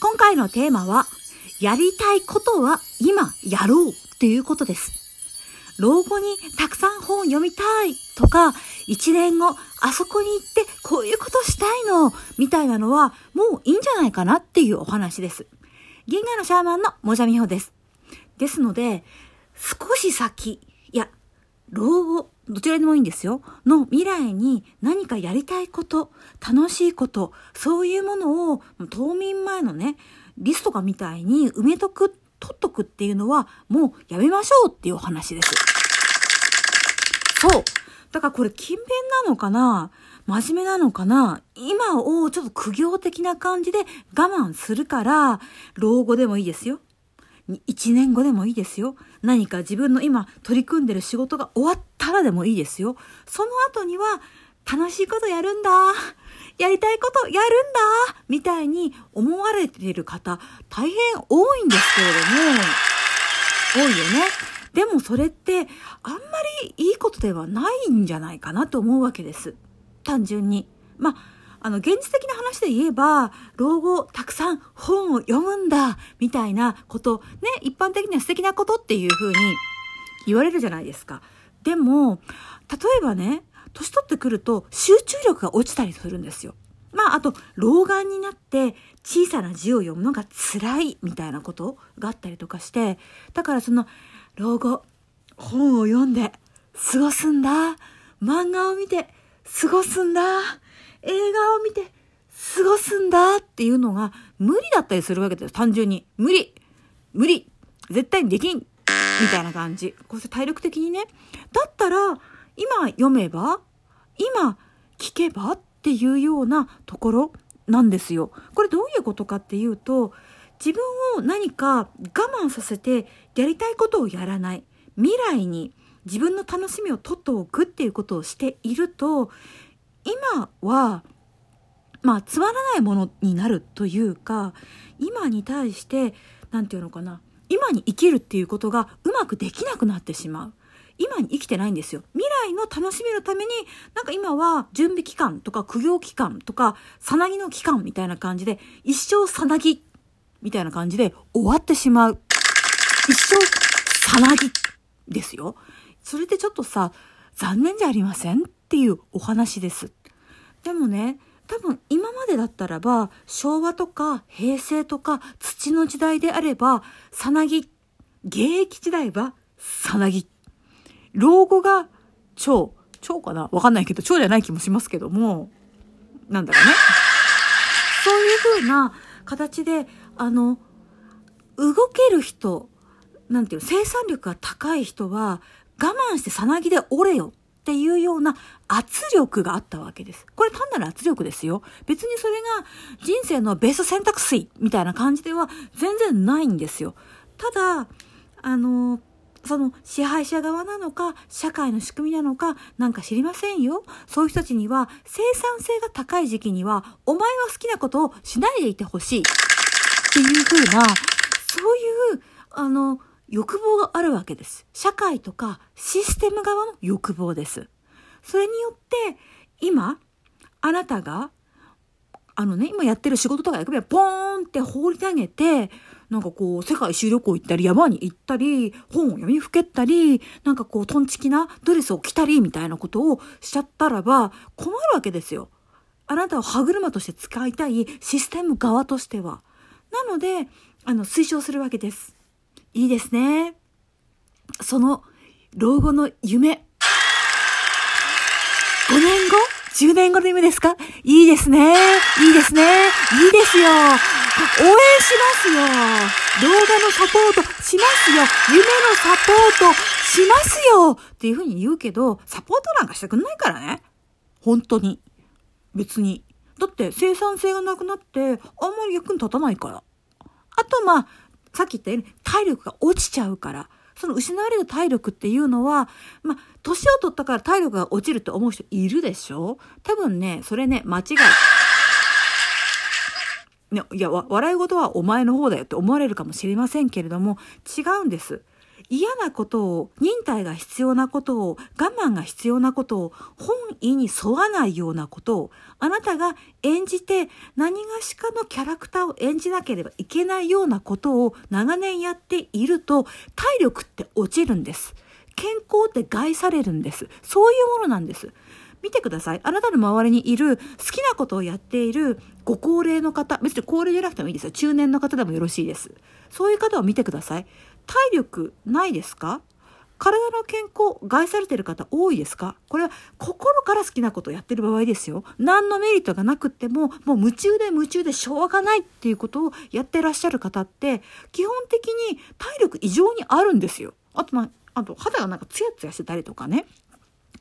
[0.00, 1.06] 今回のテーマは、
[1.60, 4.92] やりたいことは今やろうっていうことです。
[5.78, 8.54] 老後にたくさん本読みたいとか、
[8.86, 15.46] 一年後あそこに行ってこういうことしたいのみたいなのはもういいんじゃないかなっていうお話です。
[16.06, 17.72] 銀河のシャーマンのもじゃみほです。
[18.38, 19.04] ですので、
[19.54, 20.60] 少し先、
[21.70, 23.42] 老後、どちらでもいいんですよ。
[23.64, 26.10] の未来に何かやりたいこと、
[26.40, 29.96] 楽しいこと、そういうものを冬眠前のね、
[30.36, 35.50] リストかみたいに埋めとく、取っとくっていうのはもうやめましょうっていうお話です。
[37.40, 37.64] そう。
[38.10, 38.86] だからこれ勤勉
[39.24, 39.90] なのかな
[40.26, 43.82] 真面目なのかな今をちょっと苦行的な感じで我
[44.14, 45.40] 慢するから、
[45.74, 46.80] 老後でもいいですよ。
[47.66, 48.96] 1年後でもいいですよ。
[49.22, 52.96] 何か自分の今取り組んでる仕事が終わったらでもいいですよ。
[53.26, 54.20] その後には
[54.70, 55.70] 楽しいことやるんだ。
[56.58, 60.96] やりたいことやるんだみたいに思われている方、大変
[61.28, 64.24] 多いんですけれども、多いよね。
[64.74, 65.66] でもそれって
[66.02, 66.18] あんま
[66.62, 69.54] りいいことではないんじゃないかなと思うわけです。
[70.04, 70.68] 単純に。
[70.98, 79.36] まああの、現実的な話で言えば、老後たくさん本を読むんだ、みたいなこと、ね、一般的には素敵なことっていうふうに
[80.26, 81.22] 言われるじゃないですか。
[81.62, 82.20] でも、
[82.70, 86.54] 例えばね、年取ってくると集中力が落ちたりするんですよ。
[86.92, 88.74] まあ、あと、老眼になって
[89.04, 92.98] 小さな字を読むのが辛いみたいなことがあったりとかして、
[93.32, 93.86] だからその、
[94.36, 94.82] 老後、
[95.36, 96.32] 本を読んで
[96.92, 97.76] 過ごすんだ。
[98.22, 99.08] 漫画を見て
[99.60, 100.22] 過ごすんだ。
[101.02, 101.92] 映画を見て
[102.56, 105.52] 過ごすんだっていうのが無理だったりするわけです。
[105.52, 106.06] 単純に。
[106.16, 106.54] 無理
[107.12, 107.50] 無理
[107.90, 108.64] 絶対にできんみ
[109.30, 109.94] たいな感じ。
[110.08, 111.04] こうして体力的にね。
[111.52, 112.18] だったら、
[112.56, 113.60] 今読めば
[114.18, 114.58] 今
[114.98, 117.32] 聞けばっていうようなところ
[117.66, 118.30] なんですよ。
[118.54, 120.12] これどういうことかっていうと、
[120.64, 120.82] 自分
[121.16, 121.88] を何か我
[122.44, 124.64] 慢させてやりたいことをやらない。
[124.96, 129.30] 未来に自分の楽しみを取っておくっていうことをしていると、
[130.04, 131.04] 今は、
[132.02, 134.54] まあ、つまらないものになるというか、
[134.98, 136.14] 今に対して、
[136.50, 140.52] なんていうのかな、今に生きるっていうことがうまくできなくなってしまう。
[140.98, 142.02] 今に生きてないんですよ。
[142.12, 143.50] 未来の楽しみのために、
[143.94, 149.82] なんか今は準備期間とか苦行期間とか、さなぎの期間みたいな感じで、一生さなぎ
[150.42, 152.20] みたいな感じで終わってしまう。
[153.08, 153.36] 一生
[154.08, 154.50] さなぎ
[155.08, 155.56] ですよ。
[156.02, 156.92] それでちょっとさ、
[157.40, 159.90] 残念じゃありませんっていうお話です。
[160.62, 167.60] でもね、多分今までだったらば、昭和とか平成とか土の時代であれば、さなぎ。
[168.26, 170.28] 現役時代はさなぎ。
[171.14, 171.88] 老後が
[172.36, 172.74] 蝶。
[173.00, 173.48] 蝶かな？
[173.52, 175.50] わかんないけど、蝶じゃない気もしますけども、
[176.28, 176.72] なんだろうね。
[178.04, 178.92] そういう風な
[179.24, 179.86] 形で、
[180.18, 180.58] あの、
[181.56, 182.68] 動ける人、
[183.30, 185.40] なんていう生産力が高い人は、
[185.80, 188.36] 我慢してさなぎで折れよっていうような
[188.68, 190.26] 圧力があったわけです。
[190.34, 191.62] これ単なる圧力ですよ。
[191.86, 192.66] 別にそれが
[193.04, 196.94] 人生のベース選択肢みたいな感じでは全然ないんですよ。
[197.36, 197.88] ただ、
[198.42, 199.00] あの、
[199.44, 203.84] その支配者側なのか、社会の仕組みなのか、なんか知りませんよ。
[204.06, 209.20] そういう人たちには、生産性が高い時期には、お前は好きなことをしないでいてほしい。
[209.20, 209.22] っ
[210.12, 214.66] ていうふうな、そういう、あの、欲望があるわけです。
[214.72, 217.68] 社会とかシステム側の欲望です。
[218.22, 219.16] それによって、
[219.60, 219.98] 今、
[220.60, 221.30] あなたが、
[222.34, 225.70] あのね、今やってる仕事とか役目をポーンって放り投げて、
[226.08, 235.50] なんかこう、世界一周旅行行ったり、山に行ったり、本を読みふけったり、なんかこう、トンチキなドレスを着たり、みたいなことをしちゃったらば、困るわけですよ。
[236.06, 239.42] あなたを歯車として使いたいシステム側としては。
[239.92, 240.48] なので、
[240.84, 242.16] あの、推奨するわけです。
[242.72, 243.54] いいですね。
[244.60, 245.02] その
[245.56, 246.64] 老後の夢。
[248.88, 249.36] 5年後
[249.74, 250.76] ?10 年後の夢ですか？
[251.02, 251.74] いいですね。
[252.20, 252.62] いいですね。
[252.62, 252.66] い
[253.28, 253.68] いですよ。
[253.70, 255.54] 応援しますよ。
[256.42, 258.22] 動画のサポートしますよ。
[258.50, 259.74] 夢のサポート
[260.04, 260.92] しますよ。
[260.92, 263.82] っていうふうに言うけど、サポートなんかしてくんないからね。
[264.40, 265.00] 本当に。
[265.74, 266.24] 別に。
[266.58, 269.82] だって生産性がなくなって、あんまり役に立たないから。
[270.56, 271.06] あとまあ、
[271.52, 275.88] さっき言ったように体力が落ちちゃうから、その失われる体力っていうのは、
[276.22, 279.58] まあ、年を取ったから体力が落ちると思う人いるでしょ？
[279.82, 281.16] 多分ね、それね、間違い。
[283.74, 287.36] ね、いや、笑い事はお前の方だよって思われるかもしれませんけれども、
[287.76, 288.42] 違うんです。
[288.90, 296.34] 嫌なことを、忍耐が必要なことを、我慢が必要なことを、本意に沿わないようなことを、あなたが
[296.64, 303.04] 演じて何がしかのキャラクターを演じなければいけないようなことを長年やっていると、
[303.36, 304.96] 体力って落ちるんです。
[305.36, 307.08] 健康って害されるんです。
[307.22, 308.32] そういうものなんです。
[308.82, 309.40] 見てください。
[309.42, 314.50] あなたの周りにいる好きなことをやっているご高齢の方、別に高齢じゃなくてもいいですよ。
[314.50, 315.92] 中年の方でもよろしいです。
[316.30, 317.46] そういう方を見てください。
[317.86, 319.42] 体力ないですか？
[319.98, 322.56] 体の健康害されてる方多いですか？
[322.68, 325.24] これは心から好きなことをやってる場合ですよ。
[325.36, 333.92] 何のメリットがなくっても、もう夢中で夢中でしょうがないっていうことをやってらっしゃる方って、基本的に体力異常にあるんですよ。
[334.14, 336.64] あと、まあ、あと肌がなんかツヤツヤしてたりとかね。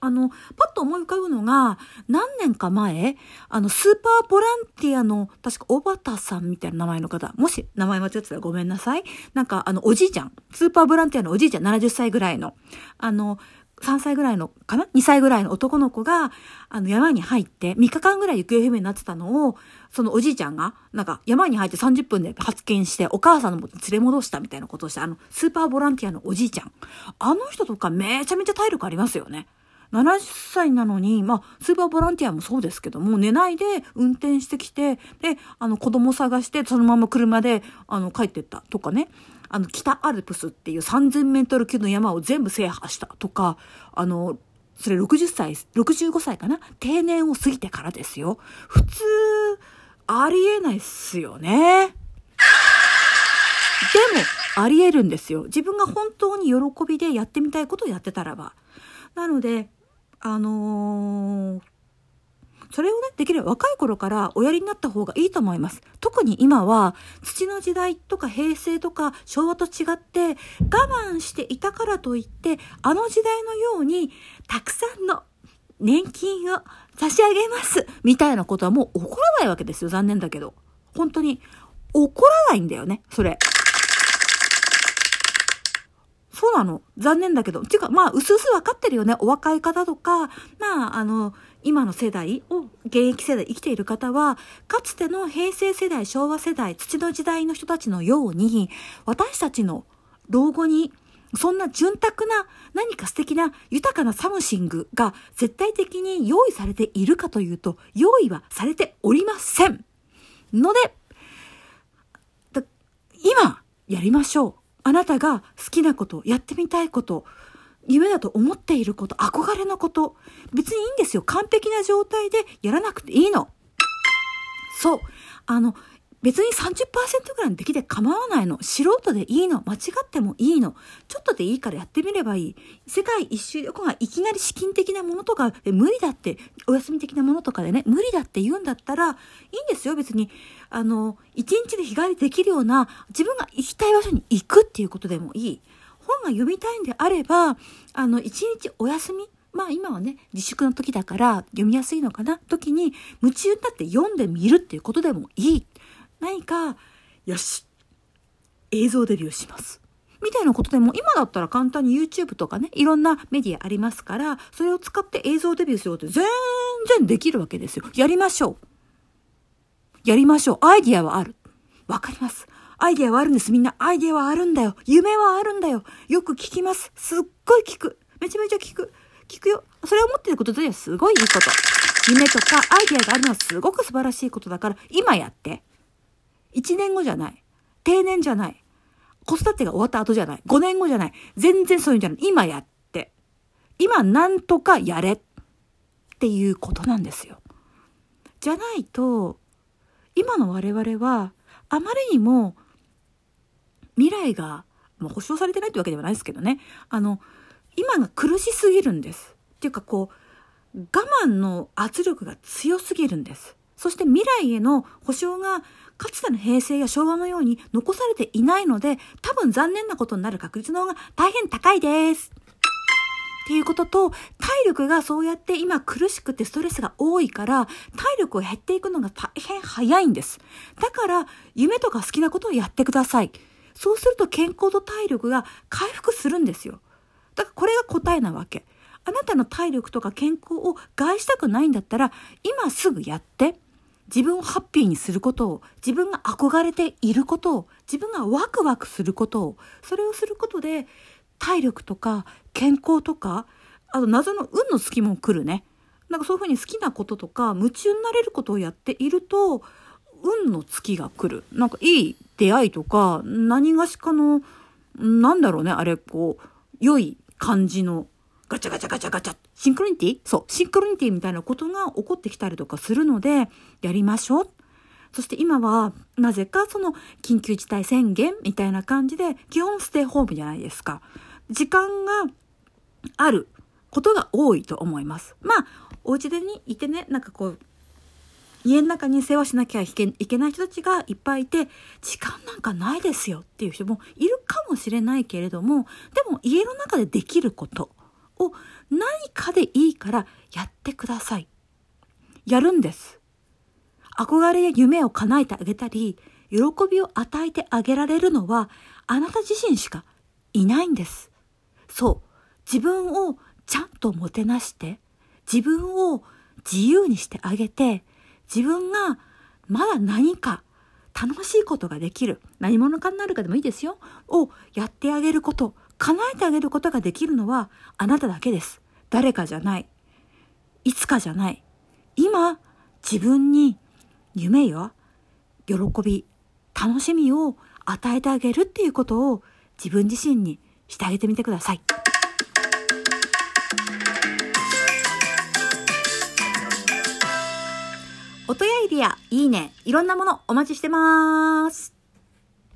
[0.00, 0.36] あの、パ
[0.70, 1.78] ッと思い浮かぶのが、
[2.08, 3.16] 何年か前、
[3.48, 9.02] あの、スーパーボランティアの、確か、小畑さんみたいな名前の方、もし名前間違ってたらごめんなさい。
[9.34, 12.54] なんか、あの、おじいちゃん、スーパーボランティアのおじいちゃん、70歳ぐらいの、
[12.98, 13.38] あの、
[13.80, 16.32] 3歳ぐらいの、かな ?2 歳ぐらいの男の子が、
[16.68, 19.56] あの、山に入って、3日間ぐらい行方不明になってたのを、
[19.90, 26.72] そのおじいちゃんが、なんか、山に入って30分で発見して、お母さんのもと連れ戻したみたいなことをして、あの、スーパーボランティアのおじいちゃん。
[27.18, 29.46] あの人とかめちゃめちゃ体力ありますよね。
[29.92, 30.20] 70
[30.52, 33.64] 歳なのに、まあ、スーパーボランティアもそうですけども、寝ないで
[33.94, 39.08] 運転してきて、で、あの、子供探して、そのまま車で、あの、帰ってったとかね。
[39.48, 43.56] あの、北アルプスっていう3000メートル級の山を全部制覇したとか、
[43.94, 44.38] あの、
[44.76, 46.60] それ60歳、65歳かな？
[46.78, 48.38] 定年を過ぎてからですよ。
[48.68, 49.02] 普通、
[50.06, 51.88] ありえないっすよね。
[51.88, 51.94] で
[54.18, 54.24] も、
[54.62, 55.44] ありえるんですよ。
[55.44, 56.54] 自分が本当に喜
[56.86, 58.54] びでやってみたいことをやってたらば。
[59.14, 59.70] なので、
[60.20, 61.62] あのー、
[62.70, 65.80] それをね、できれば若い頃からおやりになった方がいいと思います。
[66.00, 70.36] 特に今は土の時代とか平成とか昭和と違って我
[71.10, 74.10] 慢していたからといってあの時代のように
[74.46, 75.22] たくさんの
[75.80, 76.58] 年金を
[76.96, 79.90] 差し上げますみたいなことはもう起こらないわけですよ。
[79.90, 80.54] 残念だけど。
[80.94, 81.42] 本当に起
[81.92, 82.12] こ
[82.48, 83.38] らないんだよね、それ。
[86.38, 86.82] そうなの。
[86.98, 87.62] 残念だけど。
[87.62, 89.16] ていうか、まあ、うすうす分かってるよね。
[89.18, 90.28] お若い方とか、
[90.60, 94.38] まあ、あの、今の世代を、現役世代生きている方は、
[94.68, 98.70] かつての平成世代、昭和世代、土の時代の人たちのように、
[99.04, 99.84] 私たちの
[100.30, 100.92] 老後に、
[101.36, 109.84] そんな潤沢な何か素敵な豊かなサムシングが絶対的に用意されているかというと、用意はされておりません。
[110.52, 110.94] ので、
[113.24, 114.57] 今、やりましょう。
[114.88, 117.26] あなたが好きなこと、やってみたいこと、
[117.88, 120.16] 夢だと思っていること、憧れのこと、
[120.54, 121.22] 別にいいんですよ。
[121.22, 123.50] 完璧な状態でやらなくていいの。
[124.80, 125.00] そう。
[125.44, 125.74] あの、
[126.22, 128.58] 別に30%ぐらいの出来で構わないの。
[128.60, 129.62] 素人でいいの。
[129.64, 130.74] 間違ってもいいの。
[131.06, 132.56] ちょっとでいいからやってみればいい。
[132.88, 139.16] 世界一周旅行がいきなり資金的なものとかで無理だって、お休み的なものとかでね、無理だって言うんだったら、いいん
[139.68, 139.94] ですよ。
[139.94, 140.28] 別に、
[140.70, 145.60] あの、一日で日帰りできるような、自分が行きたい場所に行くっていうことでもいい。
[146.00, 147.56] 本が読みたいんであれば、
[147.92, 152.92] あの、一日お休みまあ今はね、自粛の時だから読みやすいのかな時に
[153.22, 155.66] 夢中になって読んでみるっていうことでもいい。
[156.20, 156.76] 何か、
[157.26, 157.66] よし、
[158.70, 159.80] 映像デビューします。
[160.22, 166.24] みたいなことでも、今だったら簡単に YouTube とかね、いろんなメディアありますから、それを使って映像デビューしようって全
[166.98, 167.84] 然できるわけですよ。
[167.94, 168.68] やりましょう。
[170.04, 170.58] やりましょう。
[170.66, 171.36] アイディアはある。
[171.86, 172.46] わかります。
[172.78, 173.52] アイディアはあるんです。
[173.52, 174.74] みんなアイディアはあるんだよ。
[174.86, 175.84] 夢はあるんだよ。
[176.08, 176.92] よく聞きます。
[176.94, 177.98] すっごい聞く。
[178.20, 178.92] めちゃめちゃ聞く。
[179.28, 179.64] 聞くよ。
[179.84, 181.40] それを持ってることではすごいいいこと。
[182.10, 185.62] 夢とかアイディアがあるのはすごく素晴らしいことだから、今やって。
[186.58, 187.42] 1年後じゃない。
[187.84, 188.64] 定年じゃない。
[189.24, 190.42] 子育てが終わった後じゃない。
[190.46, 191.12] 5年後じゃない。
[191.36, 192.18] 全然そういうんじゃない。
[192.22, 193.12] 今やって。
[193.78, 195.12] 今なんとかやれ。
[195.12, 195.20] っ
[196.18, 197.40] ていうことなんですよ。
[198.40, 199.38] じゃないと、
[200.16, 201.32] 今の我々は、
[201.68, 202.56] あまりにも
[203.96, 204.64] 未来が、
[204.98, 206.58] もう保証されてないってわけではないですけどね。
[206.88, 207.20] あの、
[207.76, 209.36] 今が苦しすぎるんです。
[209.56, 210.10] っていうかこ
[210.74, 210.86] う、我
[211.24, 213.57] 慢の圧力が強すぎるんです。
[213.78, 215.62] そして未来への保証が
[215.96, 222.32] かつての平成や昭和のように残されていないので、多分残念なことになる確率の方が大変高いです。
[223.44, 224.18] っていうことと、体
[224.66, 227.66] 力がそうやって今苦しくてストレスが多いから、
[227.96, 230.38] 体力を減っていくのが大変早いんです。
[230.80, 233.32] だから、夢とか好きなことをやってください。
[233.74, 236.80] そうすると健康と体力が回復するんですよ。
[237.36, 238.66] だからこれが答えなわけ。
[239.04, 243.58] あなたの体力とか健康を害したくないんだったら、今すぐやって。
[244.08, 250.86] 自分をハッピーにすることを、自分が憧れていることを、自分がワクワクすることを、それをすることで、
[251.38, 253.46] 体力とか健康とか、
[253.92, 255.64] あと謎の運の隙も来るね。
[256.08, 259.62] なんかそういうふうに好きなこととか、夢中になれることをやっていると、
[260.22, 261.44] 運の月が来る。
[261.52, 264.42] なんかいい出会いとか、何がしかの、
[264.96, 266.48] なんだろうね、あれ、こう、
[266.80, 268.06] 良い感じの、
[268.48, 270.20] ガチャガチャガチャガチャ、シンクロニティ？
[270.24, 273.48] そう、シンクロニティみたいなことが起こってきたりとかするので、
[273.82, 274.50] やりましょう。
[275.12, 281.02] そして今は、なぜかその緊急事態宣言みたいな感じで、基本ステイホームじゃないですか。
[281.50, 282.24] 時間が
[283.18, 283.48] ある
[283.90, 285.36] ことが多いと思います。
[285.42, 285.66] まあ、
[286.02, 287.58] お家でにいてね、なんかこう、
[288.64, 290.06] 家の中に世話しなきゃいけ
[290.38, 291.68] ない人たちがいっぱいいて、
[292.00, 297.90] 時間なんかないですよっていう人もいるかもしれないけれども、でも家の中でできること
[298.38, 298.52] を
[298.90, 299.02] 何
[299.32, 301.48] かでいいからやってください。
[302.46, 303.20] やるんです。
[304.18, 306.18] 憧れや夢を叶えてあげたり、
[306.50, 306.58] 喜
[306.90, 308.70] びを与えてあげられるのは
[309.06, 310.04] あなた自身しか
[310.52, 311.30] いないんです。
[311.88, 312.28] そう。
[312.70, 314.98] 自分をちゃんともてなして、
[315.50, 316.22] 自分を
[316.70, 318.04] 自由にしてあげて、
[318.54, 319.18] 自分が
[319.66, 320.62] まだ何か
[321.14, 328.80] 楽しいことができる、何者かになるかでもいいですよ、をやってあげること、叶えてあげることができるのはあなただけです。
[329.10, 329.88] 誰かじゃない。
[330.84, 331.62] いつかじゃない。
[332.16, 332.58] 今、
[333.02, 333.76] 自分に
[334.34, 334.92] 夢や
[335.66, 336.24] 喜び、
[336.80, 339.42] 楽しみを与えてあげるっていうことを
[339.82, 341.80] 自分自身にしてあげてみてください。
[348.46, 351.97] 音やエリア、いいね、いろんなものお待ちしてます。